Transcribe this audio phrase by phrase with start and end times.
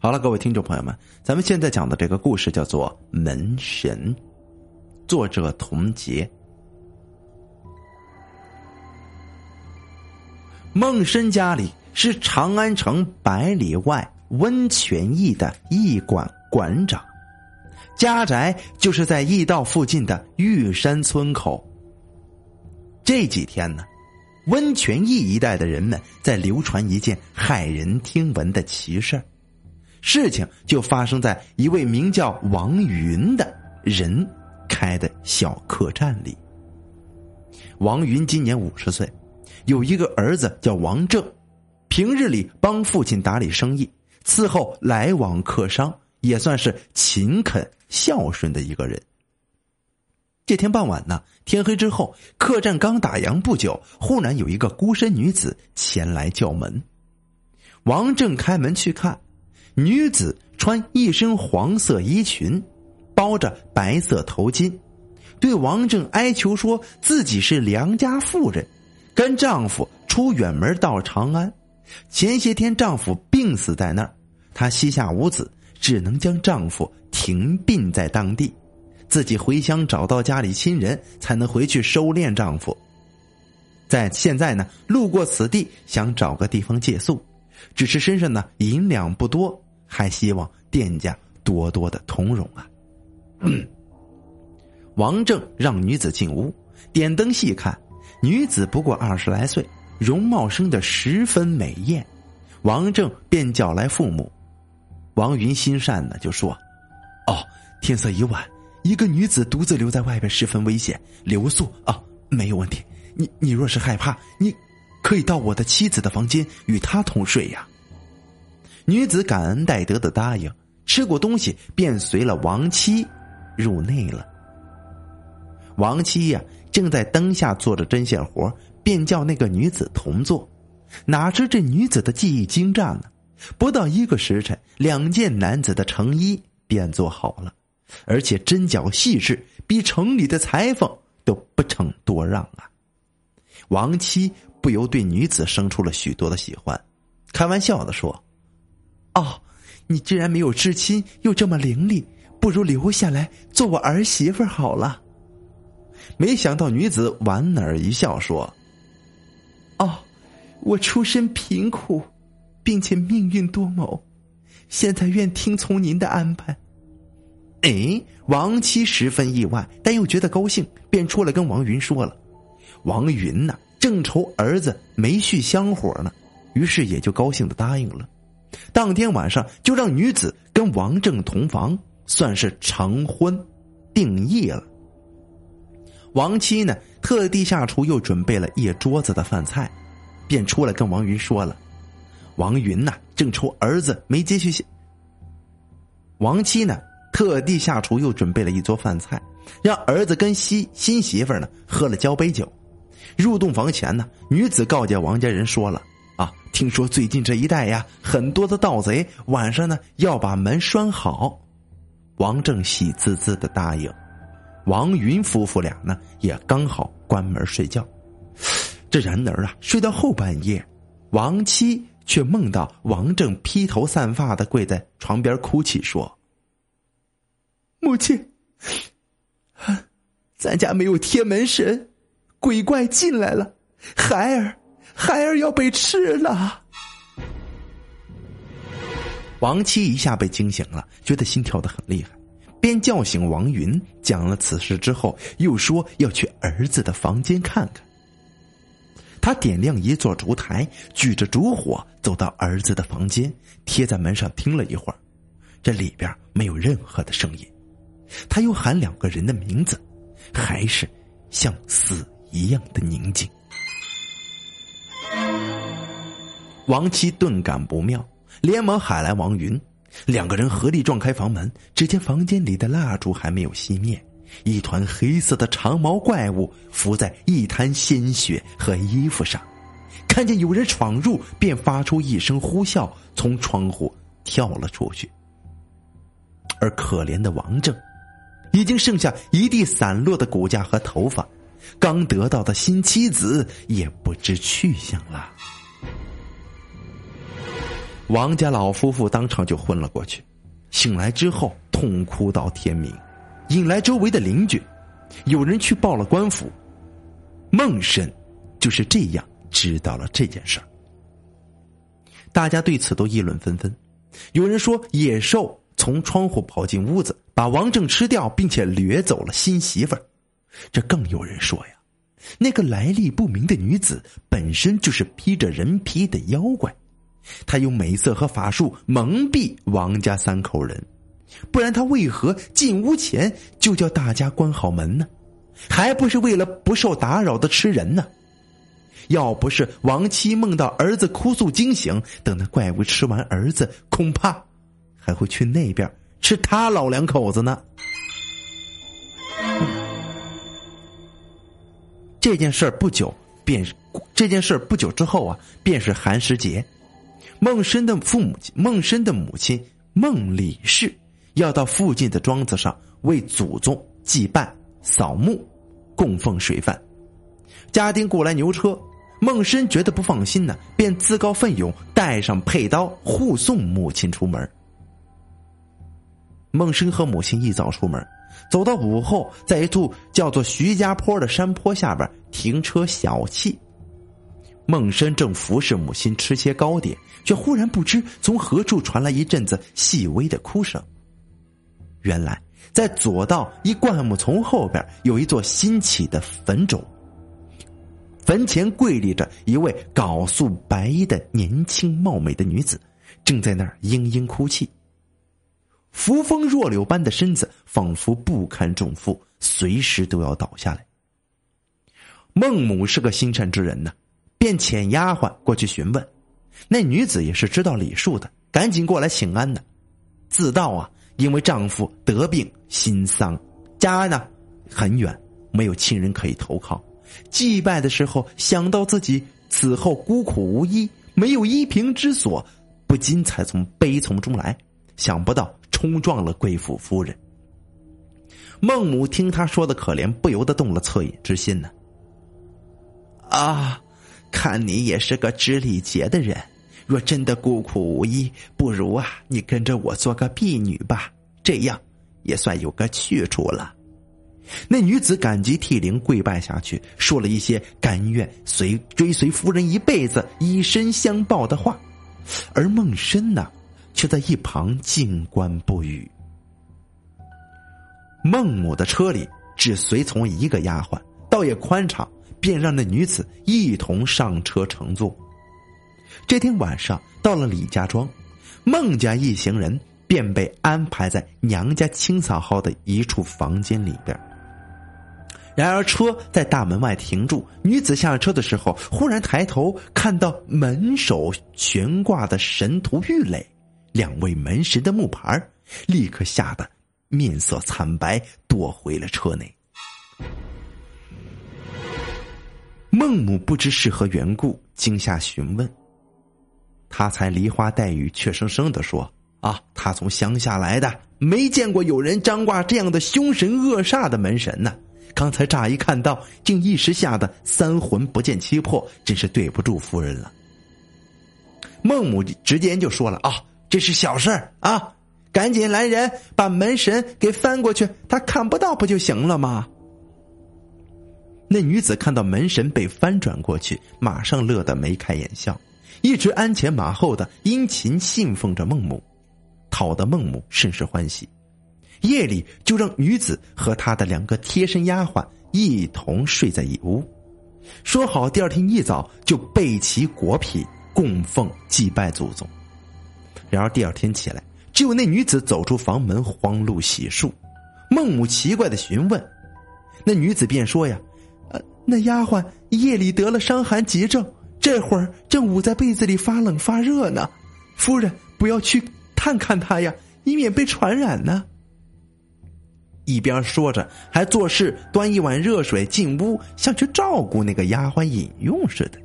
[0.00, 4.14] 好了，各位听众朋友们，咱们现在讲的这个故事叫做《门神》，
[5.08, 6.30] 作者童杰。
[10.72, 17.04] 孟深家里是长安城百里外温泉驿的驿馆馆长，
[17.96, 21.68] 家宅就是在驿道附近的玉山村口。
[23.02, 23.82] 这几天呢，
[24.46, 29.20] 温泉驿一带的人们在流传一件骇人听闻的奇事
[30.00, 34.28] 事情就发生在一位名叫王云的人
[34.68, 36.36] 开的小客栈里。
[37.78, 39.10] 王云今年五十岁，
[39.66, 41.24] 有一个儿子叫王正，
[41.88, 43.88] 平日里帮父亲打理生意，
[44.24, 49.00] 伺候来往客商，也算是勤恳孝顺的一个人。
[50.44, 56.82] 这天傍晚呢，天黑之后，客栈刚打烊不久，忽然有一个孤身女子前来叫门。
[57.84, 59.20] 王正开门去看。
[59.78, 62.60] 女子穿一身黄色衣裙，
[63.14, 64.72] 包着白色头巾，
[65.38, 68.66] 对王正哀求说自己是良家妇人，
[69.14, 71.52] 跟丈夫出远门到长安，
[72.10, 74.12] 前些天丈夫病死在那儿，
[74.52, 75.48] 她膝下无子，
[75.80, 78.52] 只能将丈夫停殡在当地，
[79.08, 82.76] 自己回乡找到家里亲人，才能回去收敛丈夫。
[83.86, 87.24] 在现在呢，路过此地，想找个地方借宿，
[87.76, 89.56] 只是身上呢银两不多。
[89.88, 92.64] 还希望店家多多的通融啊！
[94.94, 96.54] 王正让女子进屋，
[96.92, 97.76] 点灯细看，
[98.22, 99.66] 女子不过二十来岁，
[99.98, 102.06] 容貌生得十分美艳。
[102.62, 104.30] 王正便叫来父母，
[105.14, 106.50] 王云心善呢，就说
[107.26, 107.38] ：“哦，
[107.80, 108.44] 天色已晚，
[108.82, 112.82] 一个女子独自留在外边十分危险，留宿啊，没有问题。
[113.14, 114.52] 你你若是害怕，你
[115.02, 117.66] 可以到我的妻子的房间与她同睡呀。”
[118.88, 120.50] 女子感恩戴德的答应，
[120.86, 123.06] 吃过东西便随了王妻
[123.54, 124.26] 入内了。
[125.76, 128.50] 王妻呀，正在灯下做着针线活，
[128.82, 130.48] 便叫那个女子同坐。
[131.04, 133.02] 哪知这女子的技艺精湛呢？
[133.58, 137.52] 不到一个时辰，两件男子的成衣便做好了，
[138.06, 140.90] 而且针脚细致，比城里的裁缝
[141.24, 142.64] 都不成多让啊！
[143.68, 146.80] 王妻不由对女子生出了许多的喜欢，
[147.34, 148.24] 开玩笑的说。
[149.18, 149.42] 哦，
[149.88, 152.04] 你既然没有至亲，又这么伶俐，
[152.40, 155.02] 不如留下来做我儿媳妇好了。
[156.16, 158.54] 没想到女子莞尔一笑说
[159.78, 159.98] ：“哦，
[160.60, 162.00] 我出身贫苦，
[162.62, 164.00] 并且命运多谋，
[164.68, 166.56] 现在愿听从您的安排。”
[167.62, 172.16] 哎，王妻十分意外，但又觉得高兴，便出来跟王云说了。
[172.84, 176.12] 王云呢，正愁儿子没续香火呢，
[176.54, 178.08] 于是也就高兴的答应了。
[178.72, 183.38] 当天晚上就让女子跟王正同房，算是成婚
[183.94, 184.62] 定义了。
[186.14, 189.70] 王妻呢，特地下厨又准备了一桌子的饭菜，
[190.26, 191.54] 便出来跟王云说了。
[192.36, 194.64] 王云呐，正愁儿子没接续。
[196.18, 196.80] 王妻呢，
[197.12, 199.20] 特地下厨又准备了一桌饭菜，
[199.62, 202.50] 让儿子跟新新媳妇呢喝了交杯酒。
[203.16, 205.82] 入洞房前呢，女子告诫王家人说了。
[206.18, 206.34] 啊！
[206.52, 211.40] 听说最近这一带呀，很多的盗贼晚上呢要把门拴好。
[212.16, 213.88] 王正喜滋滋的答应。
[214.66, 217.86] 王云夫妇俩呢也刚好关门睡觉。
[218.90, 220.66] 这然而啊，睡到后半夜，
[221.10, 226.18] 王妻却梦到王正披头散发的跪在床边哭泣，说
[227.78, 228.32] ：“母亲，
[230.36, 231.88] 咱家没有贴门神，
[232.40, 233.54] 鬼怪进来了，
[233.96, 234.56] 孩儿。”
[235.00, 236.60] 孩儿要被吃了！
[239.38, 242.10] 王七一下被惊醒了，觉得心跳的很厉害，
[242.60, 247.80] 便叫醒王云，讲了此事之后，又说要去儿子的房间看看。
[249.20, 253.32] 他点亮一座烛台，举着烛火走到儿子的房间，
[253.64, 254.98] 贴在门上听了一会儿，
[255.62, 257.46] 这里边没有任何的声音。
[258.28, 259.80] 他又喊两个人的名字，
[260.34, 260.90] 还是
[261.30, 263.30] 像死一样的宁静。
[266.68, 268.06] 王七顿感不妙，
[268.42, 269.58] 连忙喊来王云，
[270.04, 271.50] 两个人合力撞开房门。
[271.74, 273.98] 只见房间里的蜡烛还没有熄灭，
[274.44, 279.40] 一团黑色的长毛怪物伏在一滩鲜血和衣服上。
[280.06, 283.90] 看见有人闯入，便发出一声呼啸，从窗户
[284.22, 285.10] 跳了出去。
[286.60, 287.74] 而可怜的王正，
[288.52, 291.26] 已经剩下一地散落的骨架和头发，
[291.78, 295.30] 刚得到的新妻子也不知去向了。
[298.08, 300.22] 王家老夫妇当场就昏了过去，
[300.70, 302.90] 醒来之后痛哭到天明，
[303.50, 304.62] 引来周围的邻居，
[305.26, 306.50] 有人去报了官府。
[307.50, 308.10] 孟深
[308.58, 310.66] 就是这样知道了这件事儿。
[312.32, 313.74] 大家对此都议论纷纷，
[314.32, 320.02] 有人说野兽从窗户跑进屋子，把王正吃掉，并且掠走了新媳妇儿。
[320.72, 321.74] 这更有人说呀，
[322.38, 326.74] 那个来历不明的女子本身就是披着人皮的妖怪，
[327.46, 330.82] 他用美色和法术蒙蔽王家三口人，
[331.50, 335.06] 不然他为何进屋前就叫大家关好门呢？
[335.68, 338.06] 还不是为了不受打扰的吃人呢？
[339.08, 344.44] 要不是王妻梦到儿子哭诉惊醒，等那怪物吃完儿子，恐怕
[344.96, 345.90] 还会去那边
[346.20, 347.60] 吃他老两口子呢。
[352.20, 353.14] 这件事不久
[353.44, 353.72] 便是
[354.14, 356.64] 这件事不久之后啊，便是寒食节。
[357.38, 359.62] 孟深的父母孟深的母亲
[359.92, 360.92] 孟李氏
[361.34, 365.46] 要到附近的庄子上为祖宗祭拜、扫墓、
[365.96, 366.80] 供奉水饭。
[367.72, 368.78] 家丁雇来牛车，
[369.20, 374.48] 孟深觉得不放心呢，便自告奋勇带上佩刀护送母亲出门。
[376.50, 378.04] 孟深和母亲一早出门。
[378.50, 383.54] 走到午后，在一处叫做徐家坡的山坡下边停车小憩。
[384.70, 386.94] 孟深正服侍母亲吃些糕点，
[387.24, 390.82] 却忽然不知从何处传来一阵子细微的哭声。
[392.02, 392.38] 原来，
[392.70, 396.84] 在左道一灌木丛后边有一座新起的坟冢，
[398.22, 402.78] 坟前跪立着一位缟素白衣的年轻貌美的女子，
[403.24, 404.68] 正在那儿嘤嘤哭泣。
[405.92, 410.86] 扶风弱柳般的身子，仿佛不堪重负，随时都要倒下来。
[412.34, 413.90] 孟母是个心善之人呢，
[414.38, 416.08] 便遣丫鬟过去询问。
[416.68, 419.62] 那女子也是知道礼数的，赶紧过来请安的。
[420.28, 423.38] 自道啊，因为丈夫得病心丧，
[423.78, 424.26] 家呢
[424.70, 425.18] 很远，
[425.50, 426.82] 没有亲人可以投靠。
[427.30, 432.44] 祭拜的时候想到自己此后孤苦无依，没有依凭之所，
[432.86, 434.56] 不禁才从悲从中来。
[434.96, 435.52] 想不到。
[435.70, 437.16] 冲撞了贵妇夫人。
[438.58, 441.70] 孟母听他说的可怜，不由得动了恻隐之心呢。
[443.28, 443.80] 啊，
[444.30, 446.36] 看你也是个知礼节的人，
[446.86, 451.10] 若真的孤苦无依，不如啊，你跟着我做个婢女吧，
[451.42, 451.80] 这样
[452.22, 453.74] 也算有个去处了。
[454.66, 461.78] 那女子感激涕零，跪拜下去，说了一些甘愿随追随夫人一辈子，以身相报的话，
[462.54, 463.50] 而孟深呢？
[463.94, 466.08] 却在一旁静观不语。
[468.22, 470.96] 孟母的车里只随从一个丫鬟，
[471.28, 472.08] 倒也宽敞，
[472.40, 475.16] 便让那女子一同上车乘坐。
[476.26, 478.08] 这天晚上到了李家庄，
[478.64, 484.18] 孟家一行人便被安排在娘家清扫号的一处房间里边。
[485.56, 493.44] 然而车在大门外停住，女子下车的时候，忽然抬头看到门首悬挂的神荼玉垒。
[493.90, 495.42] 两位门神的木牌
[495.86, 496.68] 立刻吓得
[497.08, 499.52] 面色惨白，躲回了车内。
[502.98, 505.70] 孟母不知是何缘故，惊吓询问。
[506.88, 509.08] 他才梨花带雨、怯生生的说
[509.38, 514.74] ：“啊，他从乡下来的，没见过有人张挂这样的凶神恶煞的门神呢。
[515.14, 520.32] 刚才乍一看到，竟一时吓得三魂不见七魄，真是对不住夫人了。”
[521.82, 523.32] 孟母直接就说了：“啊。”
[523.70, 524.92] 这是小事儿啊！
[525.30, 529.68] 赶紧来人，把门神给翻过去，他看不到不就行了吗？
[531.48, 535.58] 那女子看到门神被翻转过去，马上乐得眉开眼笑，
[536.02, 539.02] 一直鞍前马后的殷勤信奉着孟母，
[539.70, 541.28] 讨得孟母甚是欢喜。
[542.02, 547.02] 夜里就让女子和她的两个贴身丫鬟一同睡在一屋，
[547.82, 552.46] 说好第二天一早就备齐果品供奉祭拜祖宗。
[553.50, 554.42] 然而第二天起来，
[554.74, 557.32] 只有那女子走出房门，慌路洗漱。
[557.90, 559.26] 孟母奇怪的询问，
[560.04, 561.00] 那女子便说：“呀，
[561.90, 564.22] 那丫鬟夜里得了伤寒急症，
[564.60, 567.30] 这会儿正捂在被子里发冷发热呢。
[567.76, 568.82] 夫人不要去
[569.16, 571.46] 探看她呀，以免被传染呢。”
[573.06, 579.00] 一边说着，还做事端一碗热水进屋，像去照顾那个丫鬟饮用似的。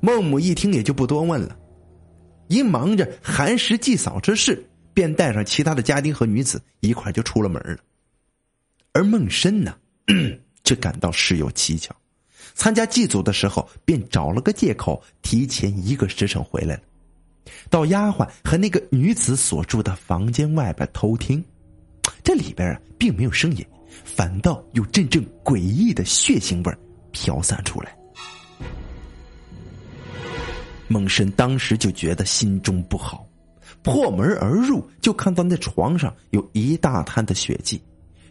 [0.00, 1.56] 孟母一听，也就不多问了。
[2.48, 7.78] 因忙着寒食祭扫之事，便带上其他的家丁和女子一块就出了门了。
[8.92, 9.76] 而孟深呢，
[10.66, 11.96] 却感到事有蹊跷。
[12.54, 16.82] 参加祭祖的时候，便找了个借口提前一个时辰回来了。
[17.70, 21.42] 到丫鬟和那个女子所住的房间外边偷听，
[22.24, 23.64] 这里边啊并没有声音，
[24.04, 26.76] 反倒有阵阵诡异的血腥味
[27.12, 27.96] 飘散出来。
[30.88, 33.26] 孟深当时就觉得心中不好，
[33.82, 37.82] 破门而入，就看到那床上有一大滩的血迹，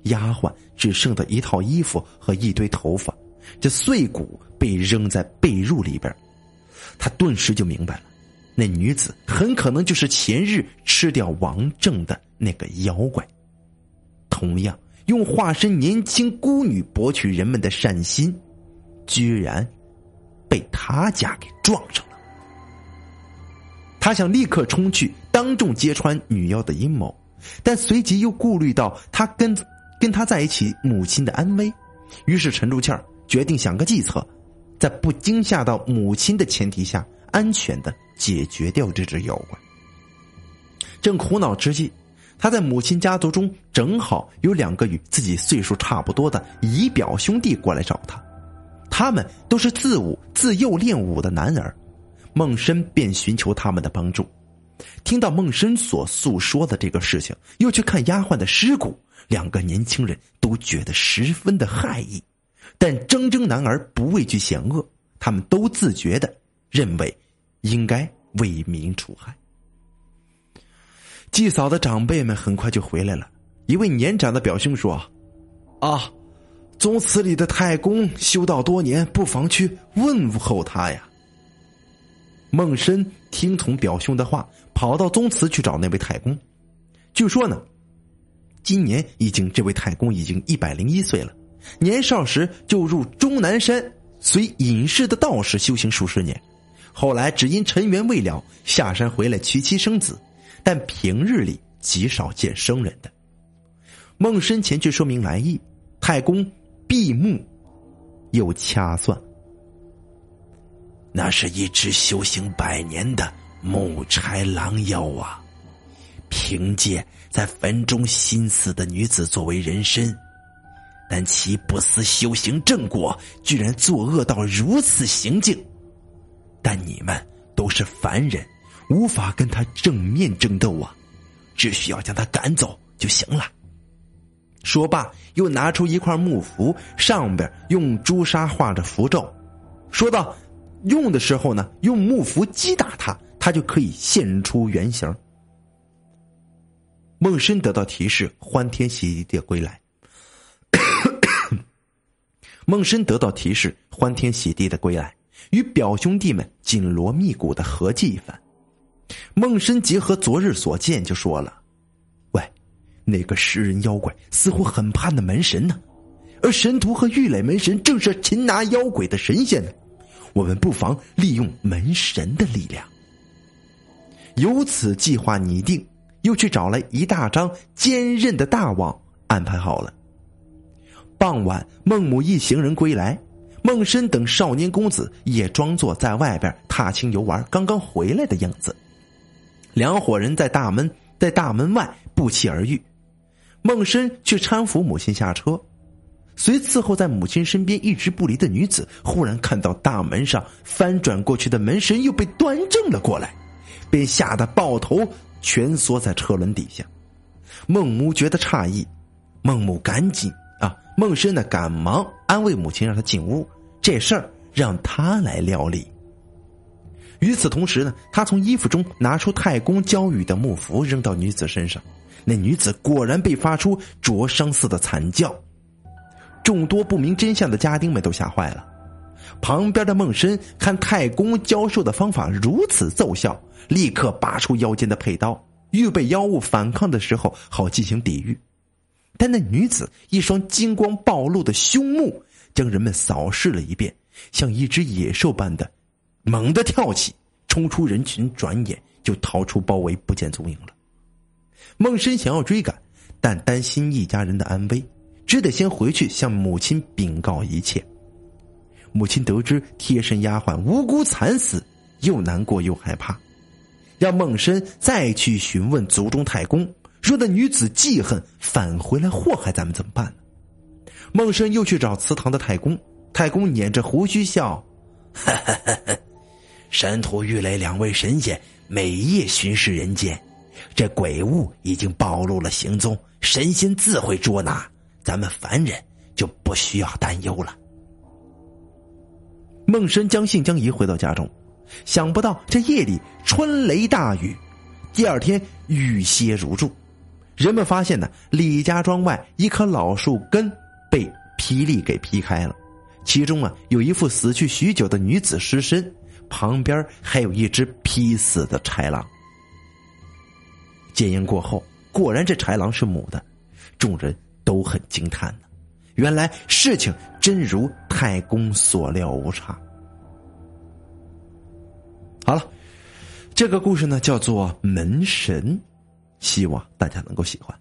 [0.06, 3.14] 丫鬟只剩的一套衣服和一堆头发，
[3.60, 6.14] 这碎骨被扔在被褥里边，
[6.98, 8.04] 他顿时就明白了，
[8.56, 13.26] 那女子很可能就是前日吃掉王正的那个妖怪，
[14.30, 18.34] 同样用化身年轻孤女博取人们的善心，
[19.06, 19.68] 居然
[20.50, 22.18] 被他家给撞上了。
[24.00, 27.16] 他想立刻冲去，当众揭穿女妖的阴谋，
[27.64, 29.56] 但随即又顾虑到他跟
[30.06, 31.74] 跟他在一起母亲的安危，
[32.26, 34.24] 于是沉住气儿，决定想个计策，
[34.78, 39.58] 在不惊吓到母亲的前提下，安全的解决掉这只妖怪。
[41.02, 41.92] 正苦恼之际，
[42.38, 48.24] 他在母亲家族中正好有两个与自己岁数差不多的姨表兄弟过来找他，
[48.92, 51.76] 他们都是自武自幼练武的男儿。
[52.32, 54.24] 孟深便寻求他们的帮助，
[55.04, 58.96] 听到孟深所诉说的这个事情，又去看丫鬟的尸骨，
[59.28, 62.22] 两个年轻人都觉得十分的害意。
[62.78, 64.86] 但铮铮男儿不畏惧险恶，
[65.20, 66.36] 他们都自觉的
[66.70, 67.16] 认为
[67.62, 69.36] 应该为民除害。
[71.32, 73.30] 祭嫂的长辈们很快就回来了，
[73.66, 75.02] 一位年长的表兄说
[75.80, 76.12] ：“啊，
[76.78, 81.08] 宗祠里的太公修道多年，不妨去问候他呀。”
[82.52, 86.38] 孟深听从表兄的话，跑到宗祠去找那位太公。
[87.14, 87.62] 据说呢，
[88.66, 91.32] 今年已经这位太公已经一百零一岁了。
[91.80, 96.40] 年少时就入终南山随隐士的道士修行数十年，
[96.92, 100.20] 后来只因尘缘未了，下山回来娶妻生子，
[100.64, 103.12] 但平日里极少见生人的。
[104.18, 105.62] 孟深前去说明来意，
[106.02, 106.46] 太公
[106.88, 107.40] 闭目，
[108.32, 109.16] 又掐算。
[111.12, 113.32] 那是一只修行百年的
[113.62, 115.42] 木豺狼妖啊！
[116.30, 117.06] 凭借
[117.36, 120.18] 在坟中心死的女子作为人身，
[121.10, 125.62] 但其不思修行正果，居然作恶到如此行径。
[126.62, 128.48] 但你们都是凡人，
[128.90, 130.96] 无法跟他正面争斗啊！
[131.58, 133.44] 只需要将他赶走就行了。
[134.64, 139.30] 说罢，又拿出一块木符，上边用朱砂画着符咒，
[139.92, 140.34] 说道。
[140.86, 145.14] 用的时候呢，用木符击打他，他就可以现出原形。
[147.18, 149.80] 孟深得到提示，欢天喜地的归来。
[152.66, 155.16] 孟深得到提示，欢天喜地的归来，
[155.52, 158.40] 与表兄弟们紧锣密鼓的合计一番。
[159.34, 161.62] 孟深结合昨日所见，就说了
[162.32, 162.44] ：“喂，
[163.06, 165.80] 那个食人妖怪似乎很怕那门神呢，
[166.42, 169.72] 而神徒和玉垒门神正是擒拿妖鬼的神仙呢。”
[170.34, 172.86] 我们不妨利用门神的力量，
[174.36, 175.86] 由此计划拟定，
[176.26, 179.94] 又去找来一大张坚韧的大网，安排好了。
[181.20, 183.18] 傍晚，孟母一行人归来，
[183.62, 188.76] 孟深等少年公子也装作在外边踏青游玩，刚刚回来的样子。
[189.74, 190.90] 两伙人在大门
[191.20, 192.82] 在大门外不期而遇，
[193.62, 195.60] 孟深去搀扶母亲下车。
[196.36, 203.32] 随伺候在母亲身边一直不离的女子，忽然看到大门上翻转过去的门神又被端正了过来，
[203.92, 205.08] 便吓得抱头
[205.46, 206.84] 蜷缩在车轮底下。
[207.68, 208.86] 孟母觉得诧异，
[209.44, 213.48] 孟母赶紧啊，孟深呢赶忙安慰母亲，让她进屋，
[213.80, 215.88] 这事儿让他来料理。
[217.20, 221.82] 与此同时呢，他从衣服中拿出太公教育的木符，扔到女子身上，
[222.24, 225.34] 那女子果然被发出灼伤似的惨叫。
[226.44, 228.66] 众多不明真相的家丁们都吓坏了，
[229.42, 235.42] 旁边的孟深看太公教授的方法如此奏效，立刻拔出腰间的佩刀，
[235.72, 238.38] 预备妖物反抗的时候好进行抵御。
[239.18, 242.22] 但那女子一双金光暴露的凶目，
[242.54, 243.94] 将人们扫视了一遍，
[244.32, 245.70] 像一只野兽般的
[246.24, 247.14] 猛地跳起，
[247.48, 250.74] 冲出人群，转眼就逃出包围，不见踪影了。
[251.78, 252.76] 孟深想要追赶，
[253.22, 254.84] 但担心一家人的安危。
[255.26, 257.84] 只得先回去向母亲禀告一切。
[258.98, 261.62] 母亲得知贴身丫鬟无辜惨死，
[262.00, 263.20] 又难过又害怕，
[264.00, 266.66] 让孟深再去询问族中太公，
[267.02, 270.14] 说那女子记恨返回来祸害咱们怎么办呢？
[271.12, 272.80] 孟深又去找祠堂的太公，
[273.12, 274.64] 太公捻着胡须笑
[276.72, 280.18] ：“神荼、玉垒两位神仙每夜巡视人间，
[280.74, 284.66] 这鬼物已经暴露了行踪，神仙自会捉拿，
[285.04, 285.78] 咱们凡人
[286.16, 287.54] 就不需要担忧了。
[289.66, 291.30] 孟深将信将疑回到家中，
[291.86, 294.36] 想不到这夜里春雷大雨，
[294.94, 296.72] 第二天雨歇如注。
[297.36, 300.52] 人们发现呢，李家庄外一棵老树根
[300.90, 302.56] 被霹雳给劈开了，
[303.04, 305.94] 其中啊有一副死去许久的女子尸身，
[306.30, 309.06] 旁边还有一只劈死的豺狼。
[310.94, 313.22] 检验过后，果然这豺狼是母的，
[313.78, 315.40] 众人都很惊叹呢。
[315.96, 316.94] 原来事情
[317.26, 319.60] 真如太公所料无差。
[322.24, 322.48] 好了，
[323.34, 325.60] 这个故事呢叫做门神。
[326.20, 327.60] 希望大家能够喜欢。